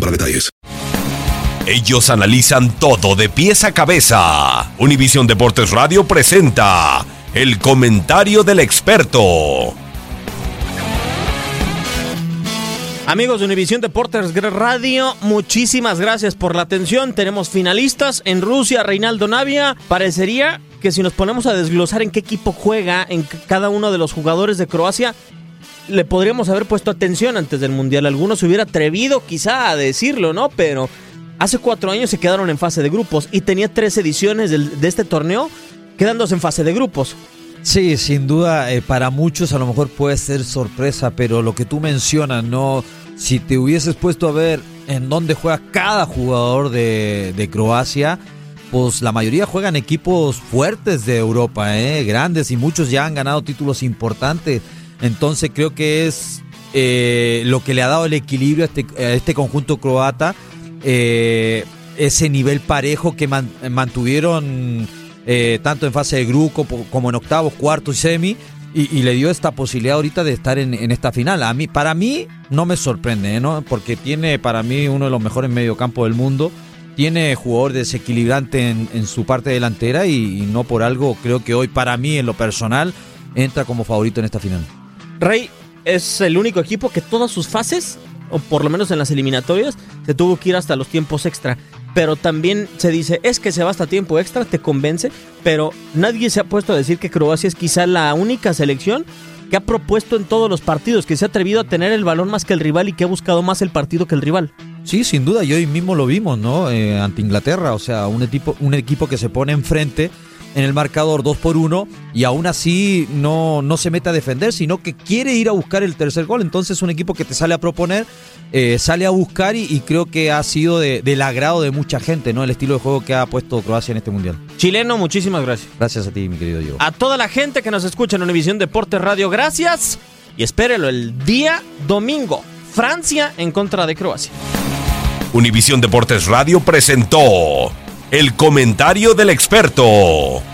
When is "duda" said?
38.26-38.70, 105.24-105.44